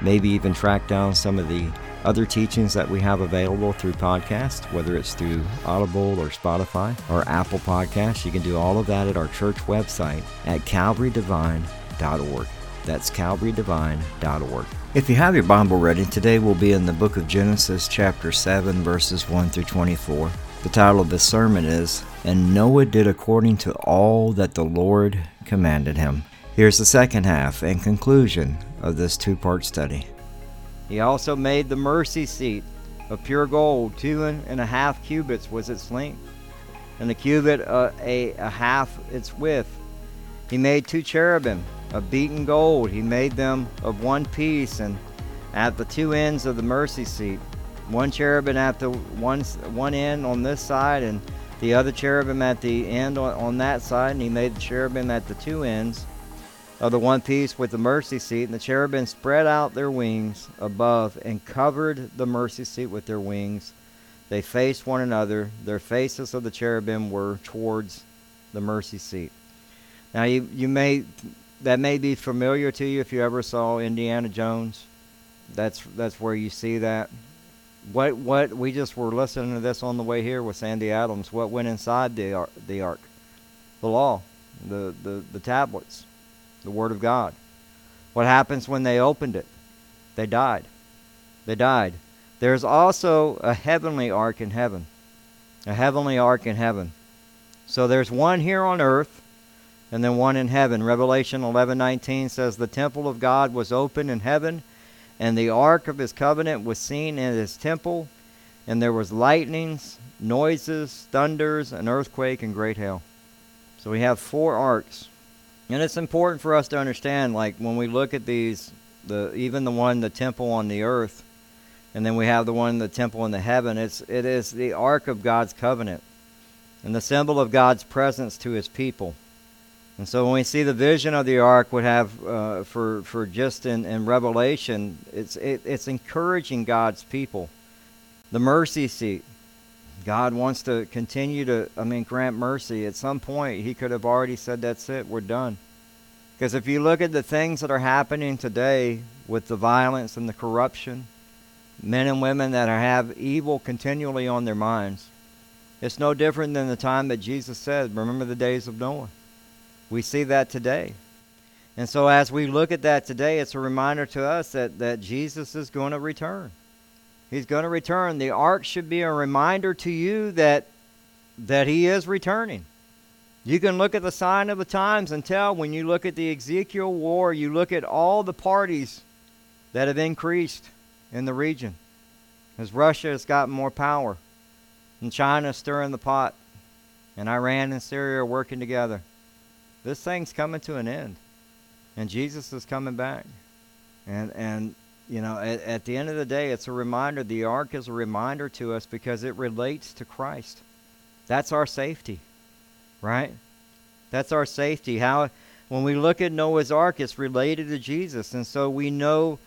[0.00, 1.68] maybe even track down some of the
[2.04, 7.28] other teachings that we have available through podcast, whether it's through Audible or Spotify or
[7.28, 8.24] Apple Podcasts.
[8.24, 12.46] You can do all of that at our church website at calvarydevine.org.
[12.84, 14.66] That's calvarydevine.org.
[14.94, 18.32] If you have your Bible ready, today we'll be in the book of Genesis, chapter
[18.32, 20.30] 7, verses 1 through 24.
[20.62, 25.20] The title of the sermon is, And Noah did according to all that the Lord
[25.44, 26.24] commanded him.
[26.58, 30.08] Here's the second half and conclusion of this two part study.
[30.88, 32.64] He also made the mercy seat
[33.10, 36.18] of pure gold, two and a half cubits was its length,
[36.98, 39.70] and a cubit uh, a, a half its width.
[40.50, 42.90] He made two cherubim of beaten gold.
[42.90, 44.98] He made them of one piece, and
[45.54, 47.38] at the two ends of the mercy seat,
[47.86, 51.20] one cherubim at the one one end on this side, and
[51.60, 54.10] the other cherubim at the end on, on that side.
[54.10, 56.04] And he made the cherubim at the two ends
[56.80, 60.48] of the one piece with the mercy seat, and the cherubim spread out their wings
[60.60, 63.72] above and covered the mercy seat with their wings.
[64.28, 65.50] They faced one another.
[65.64, 68.04] Their faces of the cherubim were towards
[68.52, 69.32] the mercy seat.
[70.14, 71.04] Now you you may
[71.62, 74.84] that may be familiar to you if you ever saw Indiana Jones.
[75.54, 77.10] That's that's where you see that.
[77.92, 81.32] What what we just were listening to this on the way here with Sandy Adams.
[81.32, 83.00] What went inside the the ark?
[83.80, 84.22] The law,
[84.66, 86.04] the the, the tablets
[86.64, 87.34] the Word of God.
[88.12, 89.46] What happens when they opened it?
[90.16, 90.64] They died.
[91.46, 91.94] They died.
[92.40, 94.86] There's also a heavenly ark in heaven.
[95.66, 96.92] A heavenly ark in heaven.
[97.66, 99.22] So there's one here on earth
[99.90, 100.82] and then one in heaven.
[100.82, 104.62] Revelation 11:19 says the temple of God was open in heaven
[105.18, 108.08] and the ark of his covenant was seen in his temple
[108.66, 113.02] and there was lightnings, noises, thunders, an earthquake and great hail.
[113.78, 115.08] So we have four arks
[115.68, 118.72] and it's important for us to understand, like when we look at these,
[119.06, 121.22] the even the one, the temple on the earth,
[121.94, 123.76] and then we have the one, the temple in the heaven.
[123.76, 126.02] It's it is the ark of God's covenant,
[126.82, 129.14] and the symbol of God's presence to His people.
[129.98, 133.26] And so when we see the vision of the ark would have uh, for for
[133.26, 137.50] just in, in Revelation, it's it, it's encouraging God's people.
[138.30, 139.24] The mercy seat.
[140.04, 142.86] God wants to continue to, I mean, grant mercy.
[142.86, 145.58] At some point, He could have already said, That's it, we're done.
[146.36, 150.28] Because if you look at the things that are happening today with the violence and
[150.28, 151.06] the corruption,
[151.82, 155.08] men and women that have evil continually on their minds,
[155.80, 159.08] it's no different than the time that Jesus said, Remember the days of Noah.
[159.90, 160.94] We see that today.
[161.76, 165.00] And so, as we look at that today, it's a reminder to us that, that
[165.00, 166.50] Jesus is going to return.
[167.30, 168.18] He's going to return.
[168.18, 170.66] The ark should be a reminder to you that
[171.38, 172.64] that he is returning.
[173.44, 176.16] You can look at the sign of the times and tell when you look at
[176.16, 179.02] the Ezekiel war, you look at all the parties
[179.72, 180.68] that have increased
[181.12, 181.76] in the region.
[182.58, 184.16] As Russia has gotten more power,
[185.00, 186.34] and China stirring the pot,
[187.16, 189.00] and Iran and Syria are working together.
[189.84, 191.16] This thing's coming to an end.
[191.96, 193.24] And Jesus is coming back.
[194.06, 194.74] And and
[195.08, 197.24] you know, at, at, the end of the day, it's a reminder.
[197.24, 200.60] The ark is a reminder to us because it relates to Christ.
[201.26, 202.20] That's our safety,
[203.00, 203.32] right?
[204.10, 204.98] That's our safety.
[204.98, 205.30] How,
[205.68, 209.38] when we look at Noah's ark, it's related to Jesus, and so we know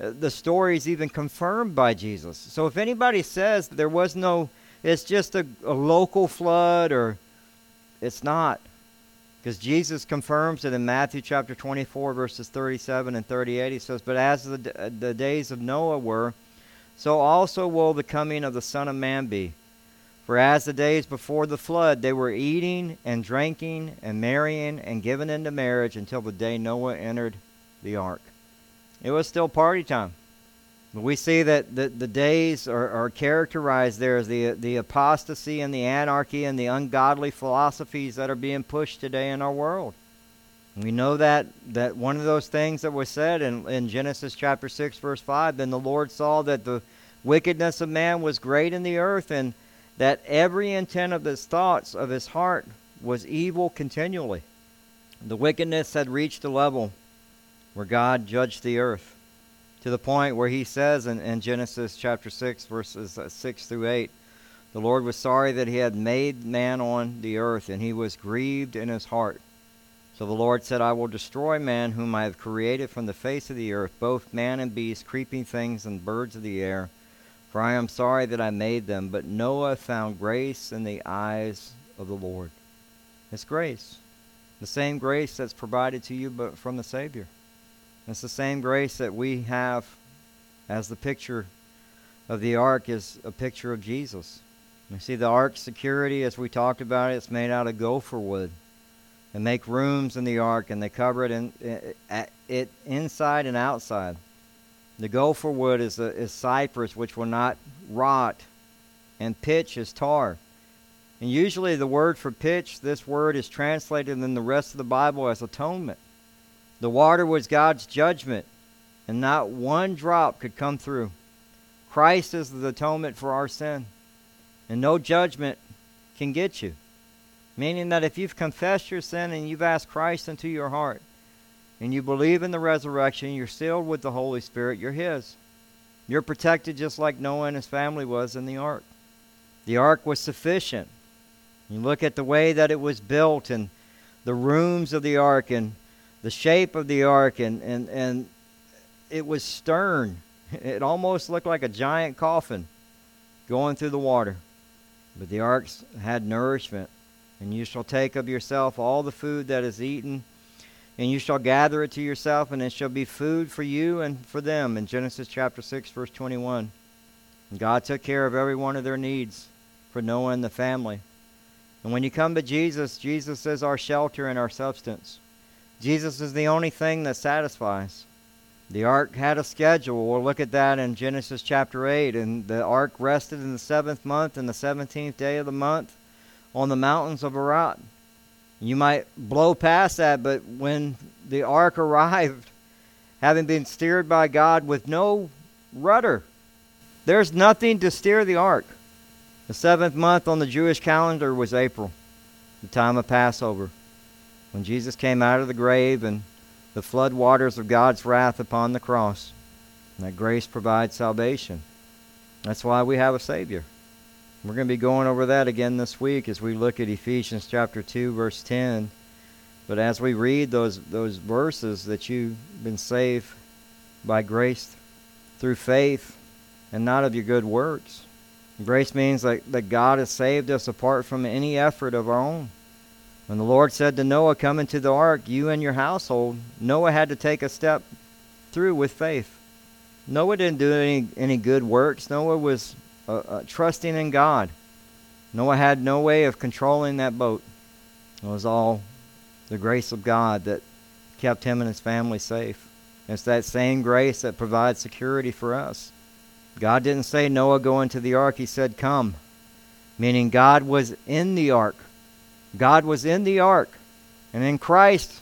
[0.00, 2.38] uh, the story is even confirmed by Jesus.
[2.38, 4.48] So if anybody says there was no,
[4.82, 7.18] it's just a, a local flood, or
[8.00, 8.60] it's not.
[9.42, 13.72] Because Jesus confirms it in Matthew chapter 24, verses 37 and 38.
[13.72, 16.34] He says, But as the, uh, the days of Noah were,
[16.96, 19.54] so also will the coming of the Son of Man be.
[20.26, 25.02] For as the days before the flood, they were eating and drinking and marrying and
[25.02, 27.36] given into marriage until the day Noah entered
[27.82, 28.20] the ark.
[29.02, 30.12] It was still party time.
[30.92, 35.72] We see that the, the days are, are characterized there as the, the apostasy and
[35.72, 39.94] the anarchy and the ungodly philosophies that are being pushed today in our world.
[40.76, 44.68] We know that that one of those things that was said in, in Genesis chapter
[44.68, 46.82] 6 verse 5, then the Lord saw that the
[47.22, 49.54] wickedness of man was great in the earth and
[49.98, 52.66] that every intent of his thoughts of his heart
[53.00, 54.42] was evil continually.
[55.22, 56.92] The wickedness had reached a level
[57.74, 59.14] where God judged the earth
[59.82, 63.88] to the point where he says in, in Genesis chapter 6 verses uh, 6 through
[63.88, 64.10] 8,
[64.72, 68.16] the Lord was sorry that he had made man on the earth and he was
[68.16, 69.40] grieved in his heart.
[70.16, 73.48] So the Lord said, I will destroy man whom I have created from the face
[73.48, 76.90] of the earth, both man and beast, creeping things and birds of the air.
[77.50, 79.08] For I am sorry that I made them.
[79.08, 82.50] But Noah found grace in the eyes of the Lord.
[83.32, 83.96] It's grace.
[84.60, 87.26] The same grace that's provided to you but from the Savior.
[88.10, 89.86] It's the same grace that we have
[90.68, 91.46] as the picture
[92.28, 94.40] of the ark is a picture of Jesus.
[94.90, 98.18] You see, the ark security, as we talked about it, it's made out of gopher
[98.18, 98.50] wood
[99.32, 101.96] and make rooms in the ark, and they cover it in it,
[102.48, 104.16] it inside and outside.
[104.98, 107.58] The gopher wood is, a, is cypress, which will not
[107.88, 108.42] rot,
[109.20, 110.36] and pitch is tar.
[111.20, 114.84] And usually, the word for pitch, this word is translated in the rest of the
[114.84, 115.98] Bible as atonement.
[116.80, 118.46] The water was God's judgment,
[119.06, 121.10] and not one drop could come through.
[121.90, 123.86] Christ is the atonement for our sin,
[124.68, 125.58] and no judgment
[126.16, 126.74] can get you.
[127.56, 131.02] Meaning that if you've confessed your sin and you've asked Christ into your heart,
[131.80, 135.36] and you believe in the resurrection, you're sealed with the Holy Spirit, you're His.
[136.10, 138.82] You're protected just like Noah and his family was in the ark.
[139.64, 140.88] The ark was sufficient.
[141.68, 143.70] You look at the way that it was built and
[144.24, 145.76] the rooms of the ark and
[146.22, 148.28] the shape of the ark, and, and, and
[149.10, 150.18] it was stern.
[150.52, 152.66] It almost looked like a giant coffin
[153.48, 154.36] going through the water.
[155.16, 155.66] But the ark
[156.00, 156.90] had nourishment.
[157.40, 160.24] And you shall take of yourself all the food that is eaten,
[160.98, 164.24] and you shall gather it to yourself, and it shall be food for you and
[164.26, 164.76] for them.
[164.76, 166.70] In Genesis chapter 6, verse 21.
[167.50, 169.48] And God took care of every one of their needs
[169.90, 171.00] for Noah and the family.
[171.82, 175.18] And when you come to Jesus, Jesus is our shelter and our substance.
[175.80, 178.04] Jesus is the only thing that satisfies.
[178.70, 180.06] The ark had a schedule.
[180.06, 182.14] We'll look at that in Genesis chapter 8.
[182.14, 185.92] And the ark rested in the seventh month and the seventeenth day of the month
[186.54, 187.78] on the mountains of Ararat.
[188.60, 190.96] You might blow past that, but when
[191.28, 192.50] the ark arrived,
[193.20, 195.30] having been steered by God with no
[195.72, 196.22] rudder,
[197.06, 198.66] there's nothing to steer the ark.
[199.48, 201.90] The seventh month on the Jewish calendar was April,
[202.62, 203.70] the time of Passover,
[204.52, 206.22] when Jesus came out of the grave and
[206.74, 209.32] the flood waters of God's wrath upon the cross.
[209.96, 211.62] And that grace provides salvation.
[212.42, 213.64] That's why we have a Savior.
[214.42, 217.46] We're going to be going over that again this week as we look at Ephesians
[217.46, 218.90] chapter 2 verse 10.
[219.68, 223.26] But as we read those those verses that you've been saved
[224.04, 224.74] by grace
[225.38, 226.16] through faith
[226.72, 228.04] and not of your good works.
[228.64, 232.50] Grace means that, that God has saved us apart from any effort of our own.
[233.30, 236.90] When the Lord said to Noah, Come into the ark, you and your household, Noah
[236.90, 237.84] had to take a step
[238.50, 239.38] through with faith.
[240.08, 242.10] Noah didn't do any, any good works.
[242.10, 242.74] Noah was
[243.08, 244.50] uh, uh, trusting in God.
[245.32, 247.40] Noah had no way of controlling that boat.
[248.20, 248.82] It was all
[249.46, 250.60] the grace of God that
[251.18, 252.68] kept him and his family safe.
[253.06, 255.92] It's that same grace that provides security for us.
[256.58, 258.38] God didn't say, Noah, go into the ark.
[258.38, 259.14] He said, come.
[260.00, 261.76] Meaning God was in the ark.
[262.56, 263.70] God was in the ark.
[264.32, 265.20] And in Christ,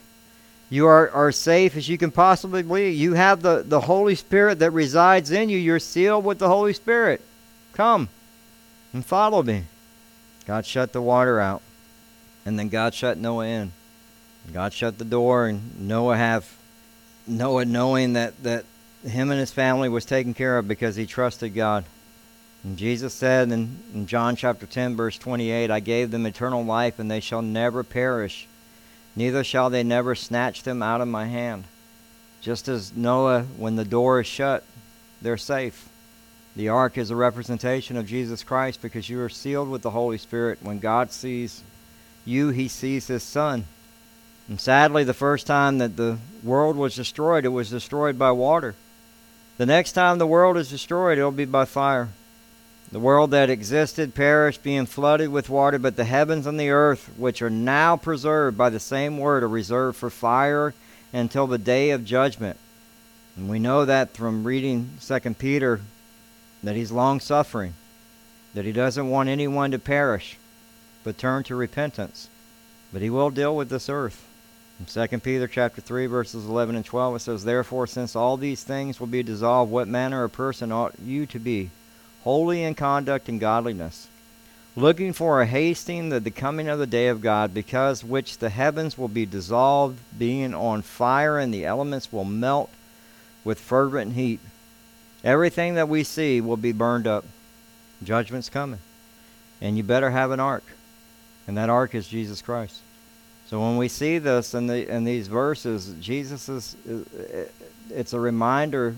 [0.70, 2.90] you are, are safe as you can possibly be.
[2.90, 5.58] You have the, the Holy Spirit that resides in you.
[5.58, 7.22] You're sealed with the Holy Spirit.
[7.72, 8.08] Come
[8.92, 9.64] and follow me.
[10.46, 11.62] God shut the water out.
[12.44, 13.72] And then God shut Noah in.
[14.52, 16.50] God shut the door and Noah have
[17.26, 18.64] Noah knowing that, that
[19.06, 21.84] him and his family was taken care of because he trusted God.
[22.64, 26.98] And Jesus said in, in John chapter 10, verse 28, I gave them eternal life,
[26.98, 28.46] and they shall never perish,
[29.14, 31.64] neither shall they never snatch them out of my hand.
[32.40, 34.64] Just as Noah, when the door is shut,
[35.22, 35.88] they're safe.
[36.56, 40.18] The ark is a representation of Jesus Christ because you are sealed with the Holy
[40.18, 40.58] Spirit.
[40.60, 41.62] When God sees
[42.24, 43.64] you, he sees his Son.
[44.48, 48.74] And sadly, the first time that the world was destroyed, it was destroyed by water.
[49.58, 52.08] The next time the world is destroyed, it'll be by fire.
[52.90, 57.10] The world that existed perished, being flooded with water, but the heavens and the earth,
[57.18, 60.72] which are now preserved by the same word, are reserved for fire
[61.12, 62.58] until the day of judgment.
[63.36, 65.82] And we know that from reading 2 Peter
[66.62, 67.74] that he's long suffering,
[68.54, 70.38] that he doesn't want anyone to perish,
[71.04, 72.30] but turn to repentance.
[72.90, 74.24] But he will deal with this earth.
[74.80, 78.62] In 2 Peter chapter 3 verses 11 and 12 it says therefore since all these
[78.62, 81.70] things will be dissolved what manner of person ought you to be
[82.28, 84.06] holy in conduct and godliness
[84.76, 88.50] looking for a hasting the, the coming of the day of God because which the
[88.50, 92.68] heavens will be dissolved being on fire and the elements will melt
[93.44, 94.40] with fervent heat.
[95.24, 97.24] Everything that we see will be burned up.
[98.04, 98.80] Judgment's coming
[99.62, 100.64] and you better have an ark
[101.46, 102.82] and that ark is Jesus Christ.
[103.46, 106.76] So when we see this in, the, in these verses, Jesus is,
[107.88, 108.96] it's a reminder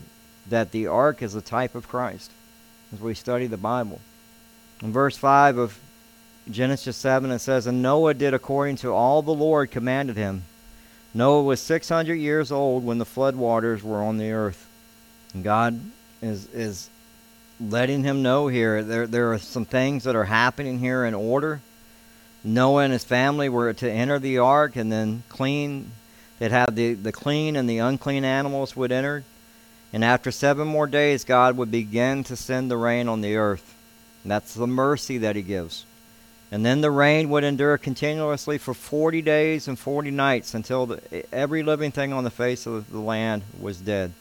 [0.49, 2.33] that the ark is a type of Christ
[2.93, 4.01] as we study the Bible.
[4.83, 5.79] In verse 5 of
[6.51, 10.45] Genesis 7, it says, And Noah did according to all the Lord commanded him.
[11.13, 14.69] Noah was 600 years old when the flood waters were on the earth.
[15.35, 15.81] And God
[16.23, 16.89] is, is
[17.61, 21.61] letting him know here there, there are some things that are happening here in order
[22.43, 25.93] Noah and his family were to enter the ark and then clean.
[26.39, 29.25] They'd have the, the clean and the unclean animals would enter.
[29.93, 33.75] And after seven more days, God would begin to send the rain on the earth.
[34.23, 35.85] And that's the mercy that he gives.
[36.53, 41.35] And then the rain would endure continuously for 40 days and 40 nights until the,
[41.35, 44.13] every living thing on the face of the land was dead.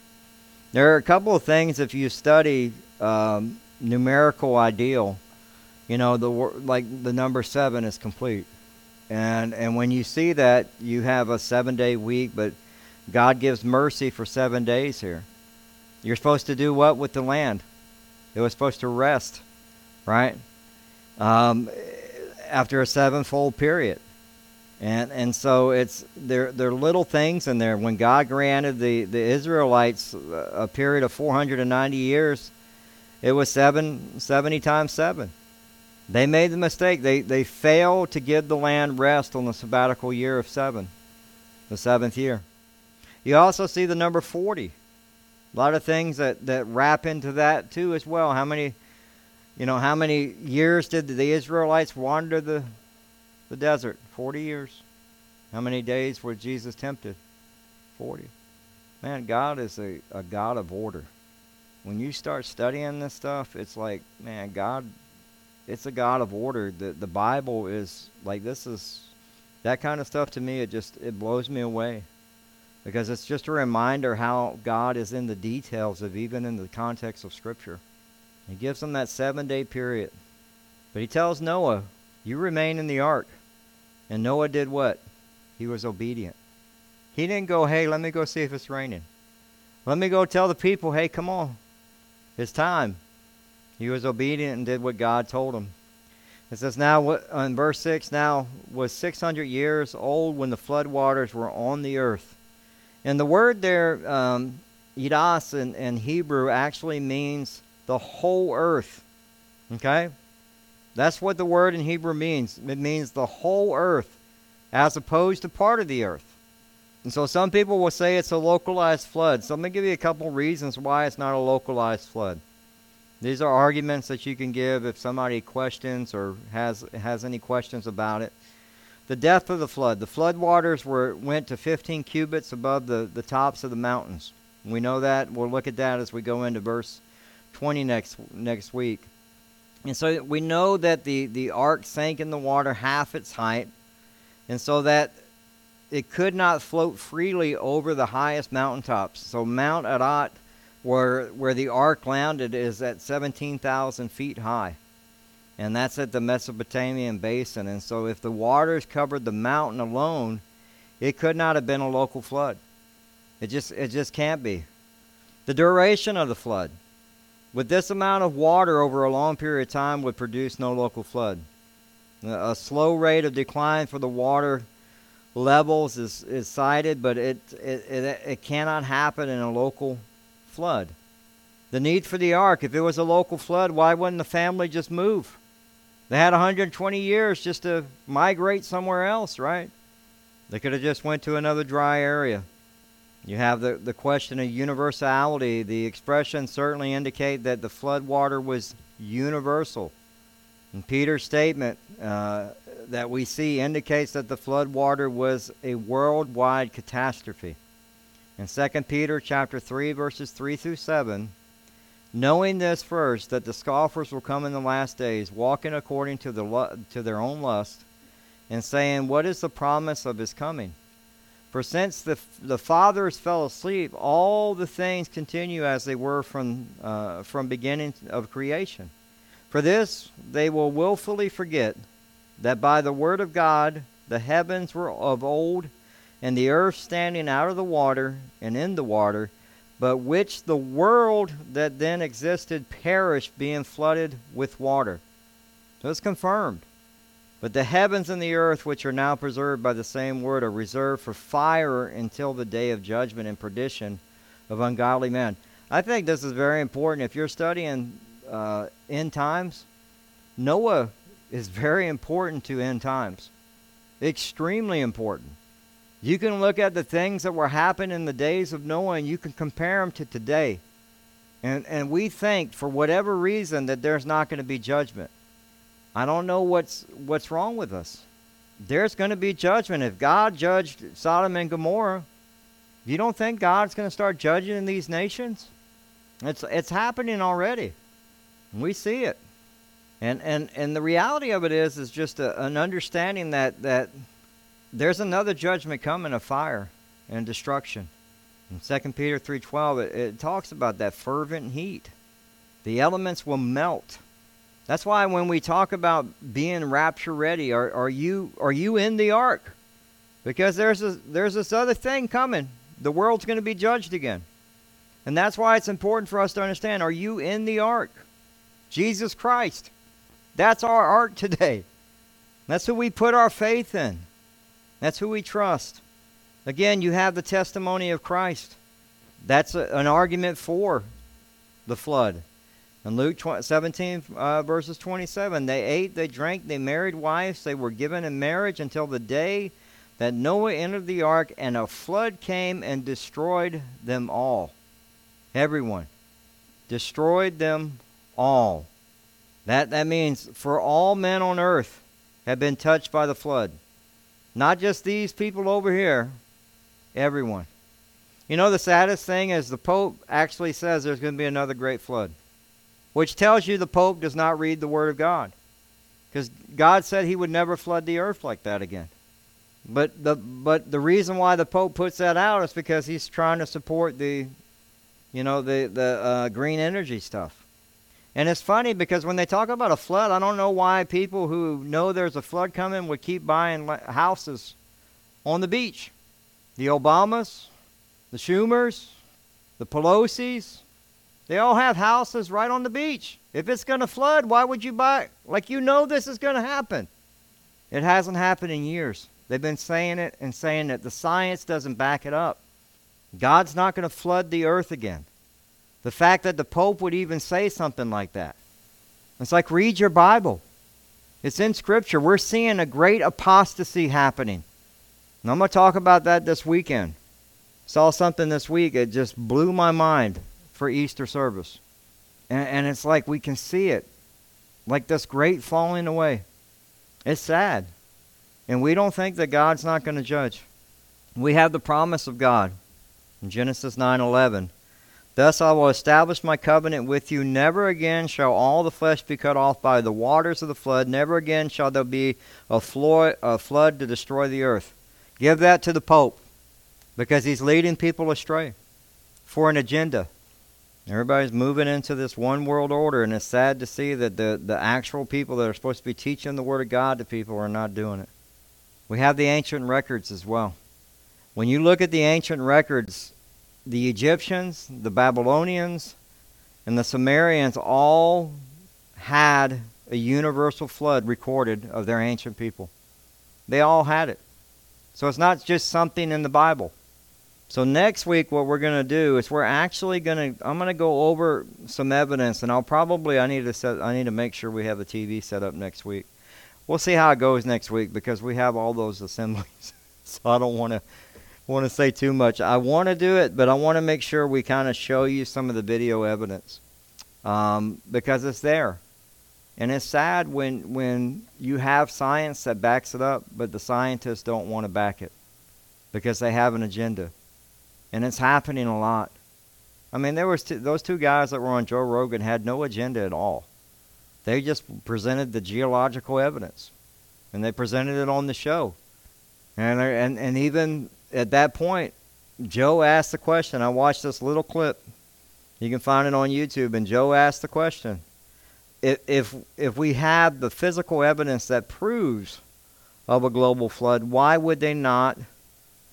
[0.71, 5.17] There are a couple of things if you study um, numerical ideal
[5.89, 8.45] you know the like the number seven is complete
[9.09, 12.53] and and when you see that you have a seven day week but
[13.11, 15.23] god gives mercy for seven days here
[16.03, 17.61] you're supposed to do what with the land
[18.35, 19.41] it was supposed to rest
[20.05, 20.35] right
[21.19, 21.69] um,
[22.49, 23.99] after a sevenfold period
[24.81, 29.03] and and so it's there there are little things in there when god granted the
[29.05, 30.13] the israelites
[30.53, 32.51] a period of 490 years
[33.21, 35.29] it was seven 70 times 7
[36.09, 37.03] they made the mistake.
[37.03, 40.87] They, they failed to give the land rest on the sabbatical year of seven,
[41.69, 42.41] the seventh year.
[43.23, 44.71] You also see the number 40.
[45.53, 48.33] A lot of things that, that wrap into that too as well.
[48.33, 48.73] How many,
[49.57, 52.63] you know, how many years did the Israelites wander the,
[53.49, 53.97] the desert?
[54.15, 54.81] 40 years.
[55.51, 57.15] How many days was Jesus tempted?
[57.97, 58.25] 40.
[59.01, 61.03] Man, God is a, a God of order.
[61.83, 64.85] When you start studying this stuff, it's like, man, God
[65.69, 66.71] it's a God of order.
[66.71, 69.01] The the Bible is like this is
[69.61, 70.61] that kind of stuff to me.
[70.61, 72.03] It just it blows me away
[72.83, 76.67] because it's just a reminder how God is in the details of even in the
[76.67, 77.79] context of Scripture.
[78.47, 80.11] He gives them that seven day period,
[80.93, 81.83] but he tells Noah,
[82.23, 83.27] "You remain in the ark."
[84.09, 84.99] And Noah did what?
[85.57, 86.35] He was obedient.
[87.15, 89.03] He didn't go, "Hey, let me go see if it's raining."
[89.85, 91.57] Let me go tell the people, "Hey, come on,
[92.37, 92.95] it's time."
[93.77, 95.69] He was obedient and did what God told him.
[96.51, 101.33] It says now in verse 6 now was 600 years old when the flood waters
[101.33, 102.35] were on the earth.
[103.05, 104.59] And the word there, um,
[104.95, 109.03] in, in Hebrew, actually means the whole earth.
[109.73, 110.09] Okay?
[110.95, 112.57] That's what the word in Hebrew means.
[112.57, 114.17] It means the whole earth
[114.71, 116.23] as opposed to part of the earth.
[117.03, 119.43] And so some people will say it's a localized flood.
[119.43, 122.39] So let me give you a couple reasons why it's not a localized flood.
[123.21, 127.85] These are arguments that you can give if somebody questions or has has any questions
[127.87, 128.31] about it.
[129.09, 129.99] The depth of the flood.
[129.99, 134.33] The flood waters were went to 15 cubits above the, the tops of the mountains.
[134.63, 135.31] We know that.
[135.31, 137.01] We'll look at that as we go into verse
[137.53, 139.01] 20 next next week.
[139.83, 143.67] And so we know that the, the ark sank in the water half its height,
[144.47, 145.11] and so that
[145.89, 149.21] it could not float freely over the highest mountaintops.
[149.21, 150.33] So Mount Ararat
[150.83, 154.75] where where the ark landed is at 17,000 feet high.
[155.59, 157.67] And that's at the Mesopotamian basin.
[157.67, 160.39] And so if the waters covered the mountain alone,
[161.01, 162.57] it could not have been a local flood.
[163.41, 164.63] It just it just can't be.
[165.47, 166.71] The duration of the flood.
[167.53, 171.03] With this amount of water over a long period of time would produce no local
[171.03, 171.39] flood.
[172.23, 174.63] A slow rate of decline for the water
[175.35, 179.97] levels is, is cited, but it, it, it, it cannot happen in a local
[180.51, 180.89] flood.
[181.71, 184.69] The need for the ark, if it was a local flood, why wouldn't the family
[184.69, 185.38] just move?
[186.09, 189.69] They had 120 years just to migrate somewhere else, right?
[190.49, 192.43] They could have just went to another dry area.
[193.25, 195.61] You have the, the question of universality.
[195.61, 199.91] The expressions certainly indicate that the flood water was universal.
[200.73, 202.49] And Peter's statement uh,
[202.87, 207.55] that we see indicates that the flood water was a worldwide catastrophe
[208.39, 211.29] in 2 Peter chapter 3 verses 3 through 7,
[212.13, 216.31] knowing this first that the scoffers will come in the last days, walking according to
[216.31, 217.81] the to their own lust,
[218.49, 220.73] and saying, "What is the promise of his coming?
[221.51, 226.67] For since the, the fathers fell asleep, all the things continue as they were from,
[226.83, 228.91] uh, from beginning of creation.
[229.49, 231.75] For this they will wilfully forget
[232.39, 235.69] that by the word of God the heavens were of old,
[236.21, 239.31] and the earth standing out of the water and in the water,
[239.79, 244.99] but which the world that then existed perished, being flooded with water.
[245.81, 246.61] So it's confirmed.
[247.41, 250.51] But the heavens and the earth, which are now preserved by the same word, are
[250.51, 253.99] reserved for fire until the day of judgment and perdition
[254.49, 255.37] of ungodly men.
[255.71, 257.05] I think this is very important.
[257.05, 257.97] If you're studying
[258.29, 259.63] uh, end times,
[260.35, 260.89] Noah
[261.31, 263.29] is very important to end times.
[264.01, 265.31] Extremely important.
[266.01, 269.07] You can look at the things that were happening in the days of Noah and
[269.07, 270.59] you can compare them to today.
[271.43, 275.09] And, and we think, for whatever reason, that there's not going to be judgment.
[275.95, 278.03] I don't know what's what's wrong with us.
[278.59, 279.83] There's going to be judgment.
[279.83, 282.03] If God judged Sodom and Gomorrah,
[282.85, 285.47] you don't think God's going to start judging these nations?
[286.21, 287.73] It's it's happening already.
[288.53, 289.17] We see it.
[290.01, 293.89] And and and the reality of it is is just a, an understanding that that
[294.71, 296.69] there's another judgment coming of fire
[297.09, 297.89] and destruction.
[298.51, 301.89] In 2 Peter 3:12 it, it talks about that fervent heat.
[302.63, 303.99] The elements will melt
[304.69, 308.97] that's why when we talk about being rapture ready, are, are you are you in
[308.97, 309.55] the ark?
[310.23, 312.49] Because there's a, there's this other thing coming.
[312.79, 314.21] The world's going to be judged again.
[315.07, 317.89] And that's why it's important for us to understand are you in the ark?
[318.69, 319.71] Jesus Christ.
[320.35, 321.63] That's our ark today.
[322.45, 324.01] That's who we put our faith in.
[324.79, 325.81] That's who we trust.
[326.45, 328.55] Again, you have the testimony of Christ.
[329.25, 330.83] That's a, an argument for
[331.67, 332.23] the flood.
[332.85, 337.71] In Luke 17, uh, verses 27, they ate, they drank, they married wives, they were
[337.71, 339.51] given in marriage until the day
[339.97, 344.53] that Noah entered the ark, and a flood came and destroyed them all.
[345.35, 345.87] Everyone.
[346.69, 347.79] Destroyed them
[348.17, 348.65] all.
[349.45, 351.81] That, that means for all men on earth
[352.25, 353.51] have been touched by the flood.
[354.35, 356.11] Not just these people over here,
[356.95, 357.47] everyone.
[358.27, 361.53] You know, the saddest thing is the Pope actually says there's going to be another
[361.53, 362.11] great flood
[362.93, 365.31] which tells you the Pope does not read the Word of God.
[366.09, 368.89] Because God said he would never flood the earth like that again.
[369.65, 373.39] But the but the reason why the Pope puts that out is because he's trying
[373.39, 374.25] to support the,
[375.13, 377.38] you know, the the uh, green energy stuff.
[378.15, 381.27] And it's funny because when they talk about a flood, I don't know why people
[381.27, 384.55] who know there's a flood coming would keep buying houses
[385.25, 385.91] on the beach.
[386.57, 387.45] The Obamas,
[388.11, 388.87] the Schumers,
[389.57, 390.61] the Pelosi's,
[391.27, 393.19] they all have houses right on the beach.
[393.33, 395.09] If it's going to flood, why would you buy?
[395.25, 396.87] Like you know this is going to happen.
[397.69, 399.07] It hasn't happened in years.
[399.27, 400.81] They've been saying it and saying it.
[400.81, 402.39] The science doesn't back it up.
[403.17, 405.05] God's not going to flood the earth again.
[405.83, 408.35] The fact that the Pope would even say something like that.
[409.19, 410.41] It's like read your Bible.
[411.23, 411.99] It's in Scripture.
[411.99, 414.43] We're seeing a great apostasy happening.
[415.21, 416.95] And I'm going to talk about that this weekend.
[417.65, 418.75] Saw something this week.
[418.75, 420.19] It just blew my mind
[420.53, 421.59] for Easter service.
[422.29, 423.87] And, and it's like we can see it,
[424.65, 426.23] like this great falling away.
[427.05, 427.65] It's sad.
[428.47, 430.41] And we don't think that God's not going to judge.
[431.15, 432.53] We have the promise of God
[433.21, 434.49] in Genesis 9:11.
[435.19, 437.25] Thus I will establish my covenant with you.
[437.25, 440.87] Never again shall all the flesh be cut off by the waters of the flood.
[440.87, 442.15] Never again shall there be
[442.49, 444.73] a, flood, a flood to destroy the earth.
[445.17, 446.21] Give that to the Pope
[446.95, 448.53] because he's leading people astray
[449.25, 450.07] for an agenda.
[450.87, 454.57] Everybody's moving into this one world order, and it's sad to see that the, the
[454.57, 457.49] actual people that are supposed to be teaching the Word of God to people are
[457.49, 458.09] not doing it.
[458.87, 460.55] We have the ancient records as well.
[461.33, 463.11] When you look at the ancient records,
[463.65, 465.95] the Egyptians, the Babylonians,
[466.65, 468.33] and the Sumerians all
[468.95, 472.69] had a universal flood recorded of their ancient people.
[473.47, 474.19] They all had it.
[474.93, 476.71] So it's not just something in the Bible.
[477.47, 480.47] So next week, what we're going to do is we're actually going to.
[480.47, 483.81] I'm going to go over some evidence, and I'll probably I need to set.
[483.81, 486.05] I need to make sure we have a TV set up next week.
[486.67, 489.73] We'll see how it goes next week because we have all those assemblies.
[490.03, 490.81] so I don't want to
[491.49, 492.39] want to say too much.
[492.41, 495.05] I want to do it, but I want to make sure we kind of show
[495.05, 496.61] you some of the video evidence
[497.25, 498.79] um, because it's there.
[499.57, 504.23] And it's sad when when you have science that backs it up, but the scientists
[504.23, 505.11] don't want to back it
[505.91, 507.11] because they have an agenda
[507.91, 509.11] and it's happening a lot.
[509.91, 513.01] I mean, there was those two guys that were on Joe Rogan had no agenda
[513.01, 513.45] at all.
[514.23, 516.69] They just presented the geological evidence,
[517.33, 518.75] and they presented it on the show.
[519.57, 521.93] And and and even at that point,
[522.41, 523.61] Joe asked the question.
[523.61, 524.81] I watched this little clip.
[525.59, 526.73] You can find it on YouTube.
[526.73, 528.01] And Joe asked the question
[528.81, 532.41] if, if, we have the physical evidence that proves
[533.07, 535.17] of a global flood, why would they not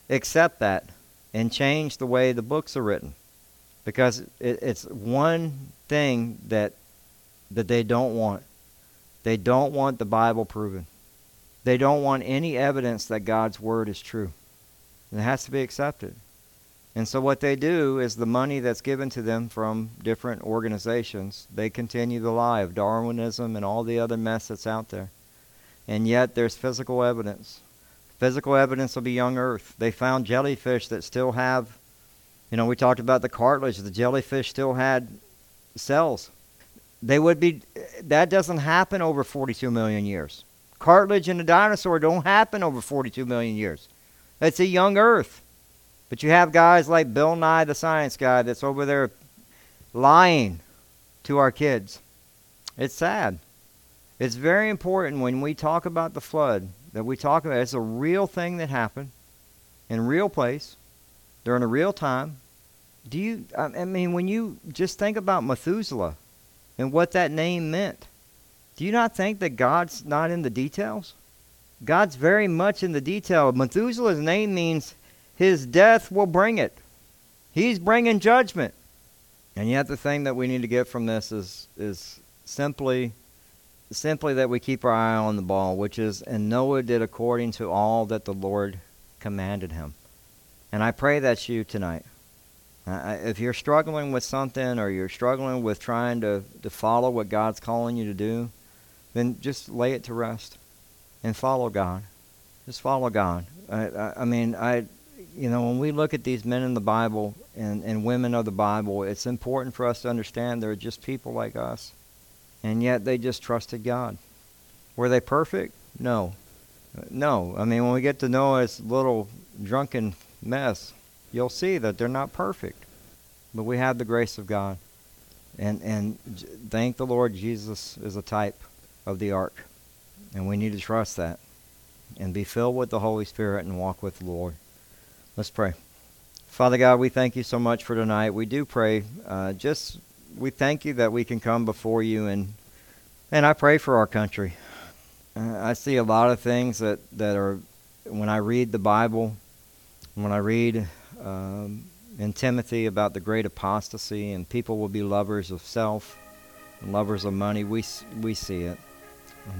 [0.08, 0.88] accept that
[1.34, 3.14] and change the way the books are written?
[3.84, 6.74] Because it, it's one thing that,
[7.50, 8.42] that they don't want.
[9.24, 10.86] They don't want the Bible proven.
[11.64, 14.32] They don't want any evidence that God's word is true.
[15.10, 16.14] And it has to be accepted.
[16.96, 21.46] And so what they do is the money that's given to them from different organizations,
[21.54, 25.10] they continue the lie of Darwinism and all the other mess that's out there.
[25.86, 27.60] And yet there's physical evidence.
[28.18, 29.74] Physical evidence of a young earth.
[29.78, 31.76] They found jellyfish that still have,
[32.50, 33.76] you know, we talked about the cartilage.
[33.76, 35.06] The jellyfish still had
[35.76, 36.30] cells.
[37.02, 37.60] They would be,
[38.04, 40.44] that doesn't happen over 42 million years.
[40.78, 43.88] Cartilage in a dinosaur don't happen over 42 million years.
[44.40, 45.42] It's a young Earth.
[46.08, 49.10] But you have guys like Bill Nye, the science guy, that's over there
[49.92, 50.60] lying
[51.24, 52.00] to our kids.
[52.78, 53.38] It's sad.
[54.18, 57.80] It's very important when we talk about the flood that we talk about it's a
[57.80, 59.10] real thing that happened
[59.90, 60.76] in a real place
[61.44, 62.38] during a real time.
[63.06, 63.44] Do you?
[63.56, 66.16] I mean, when you just think about Methuselah
[66.78, 68.06] and what that name meant,
[68.76, 71.12] do you not think that God's not in the details?
[71.84, 73.52] God's very much in the detail.
[73.52, 74.94] Methuselah's name means
[75.36, 76.76] his death will bring it.
[77.52, 78.74] He's bringing judgment.
[79.54, 83.12] And yet the thing that we need to get from this is is simply
[83.90, 87.52] simply that we keep our eye on the ball, which is and Noah did according
[87.52, 88.78] to all that the Lord
[89.20, 89.94] commanded him.
[90.72, 92.04] And I pray that's you tonight.
[92.86, 97.28] Uh, if you're struggling with something or you're struggling with trying to, to follow what
[97.28, 98.48] God's calling you to do,
[99.12, 100.56] then just lay it to rest
[101.22, 102.02] and follow God.
[102.66, 103.46] Just follow God.
[103.68, 104.86] I, I, I mean, I,
[105.36, 108.44] you know, when we look at these men in the Bible and, and women of
[108.44, 111.92] the Bible, it's important for us to understand they're just people like us.
[112.62, 114.18] And yet they just trusted God.
[114.96, 115.74] Were they perfect?
[115.98, 116.34] No.
[117.10, 117.54] No.
[117.56, 119.28] I mean, when we get to know Noah's little
[119.62, 120.92] drunken mess,
[121.32, 122.82] you'll see that they're not perfect.
[123.54, 124.78] But we have the grace of God.
[125.58, 126.18] And, and
[126.70, 128.60] thank the Lord Jesus is a type
[129.06, 129.64] of the ark.
[130.36, 131.38] And we need to trust that
[132.18, 134.54] and be filled with the Holy Spirit and walk with the Lord.
[135.34, 135.72] Let's pray.
[136.48, 138.32] Father God, we thank you so much for tonight.
[138.32, 139.98] We do pray, uh, just
[140.36, 142.52] we thank you that we can come before you and
[143.32, 144.52] and I pray for our country.
[145.34, 147.58] Uh, I see a lot of things that that are
[148.04, 149.36] when I read the Bible,
[150.16, 150.86] when I read
[151.18, 151.84] um,
[152.18, 156.18] in Timothy about the great apostasy and people will be lovers of self,
[156.82, 157.64] and lovers of money.
[157.64, 157.84] We
[158.20, 158.78] we see it.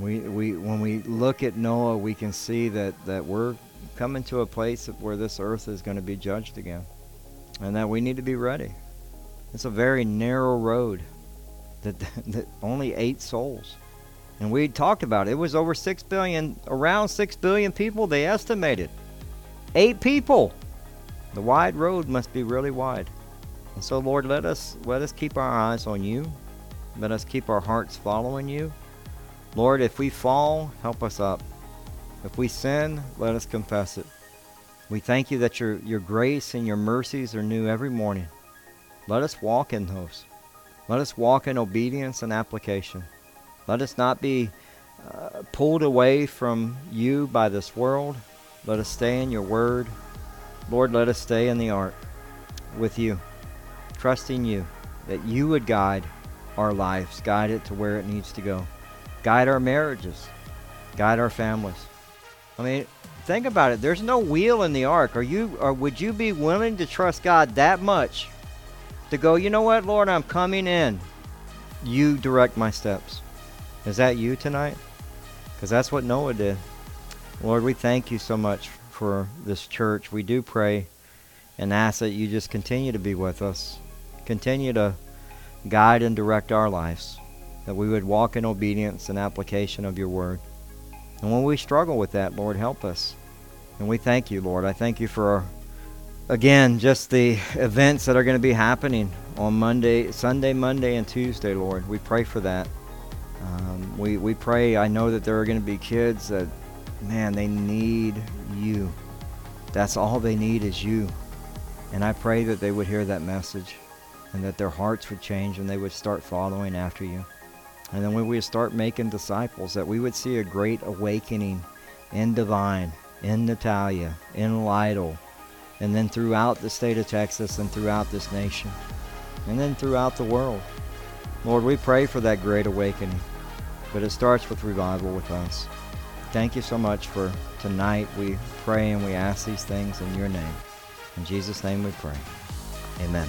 [0.00, 3.54] We, we, when we look at Noah, we can see that, that we're
[3.96, 6.84] coming to a place where this earth is going to be judged again.
[7.60, 8.72] And that we need to be ready.
[9.54, 11.00] It's a very narrow road
[11.82, 13.76] that, that only eight souls.
[14.40, 15.32] And we talked about it.
[15.32, 18.90] It was over 6 billion, around 6 billion people, they estimated.
[19.74, 20.52] Eight people.
[21.32, 23.08] The wide road must be really wide.
[23.74, 26.30] And so, Lord, let us, let us keep our eyes on you.
[26.98, 28.72] Let us keep our hearts following you.
[29.56, 31.42] Lord, if we fall, help us up.
[32.24, 34.04] If we sin, let us confess it.
[34.90, 38.26] We thank you that your, your grace and your mercies are new every morning.
[39.08, 40.26] Let us walk in those.
[40.88, 43.02] Let us walk in obedience and application.
[43.66, 44.50] Let us not be
[45.10, 48.14] uh, pulled away from you by this world.
[48.66, 49.86] Let us stay in your word.
[50.70, 51.94] Lord, let us stay in the ark
[52.76, 53.18] with you,
[53.96, 54.66] trusting you
[55.08, 56.04] that you would guide
[56.58, 58.66] our lives, guide it to where it needs to go
[59.22, 60.28] guide our marriages,
[60.96, 61.86] guide our families.
[62.58, 62.86] I mean,
[63.24, 63.80] think about it.
[63.80, 65.16] There's no wheel in the ark.
[65.16, 68.28] Are you or would you be willing to trust God that much
[69.10, 70.98] to go, you know what, Lord, I'm coming in.
[71.84, 73.20] You direct my steps.
[73.84, 74.76] Is that you tonight?
[75.54, 76.56] Because that's what Noah did.
[77.42, 80.10] Lord, we thank you so much for this church.
[80.10, 80.86] We do pray
[81.58, 83.78] and ask that you just continue to be with us.
[84.24, 84.94] Continue to
[85.68, 87.18] guide and direct our lives
[87.66, 90.40] that we would walk in obedience and application of your word.
[91.20, 93.14] And when we struggle with that, Lord, help us.
[93.78, 94.64] And we thank you, Lord.
[94.64, 95.44] I thank you for,
[96.28, 101.06] again, just the events that are going to be happening on Monday, Sunday, Monday, and
[101.06, 101.86] Tuesday, Lord.
[101.88, 102.68] We pray for that.
[103.42, 106.46] Um, we, we pray, I know that there are going to be kids that,
[107.02, 108.22] man, they need
[108.56, 108.90] you.
[109.72, 111.08] That's all they need is you.
[111.92, 113.76] And I pray that they would hear that message
[114.32, 117.24] and that their hearts would change and they would start following after you.
[117.92, 121.64] And then when we start making disciples, that we would see a great awakening
[122.12, 125.16] in Devine, in Natalia, in Lytle,
[125.80, 128.70] and then throughout the state of Texas and throughout this nation,
[129.46, 130.60] and then throughout the world.
[131.44, 133.20] Lord, we pray for that great awakening,
[133.92, 135.66] but it starts with revival with us.
[136.32, 138.08] Thank you so much for tonight.
[138.18, 140.54] We pray and we ask these things in your name.
[141.16, 142.16] In Jesus' name we pray.
[143.02, 143.28] Amen.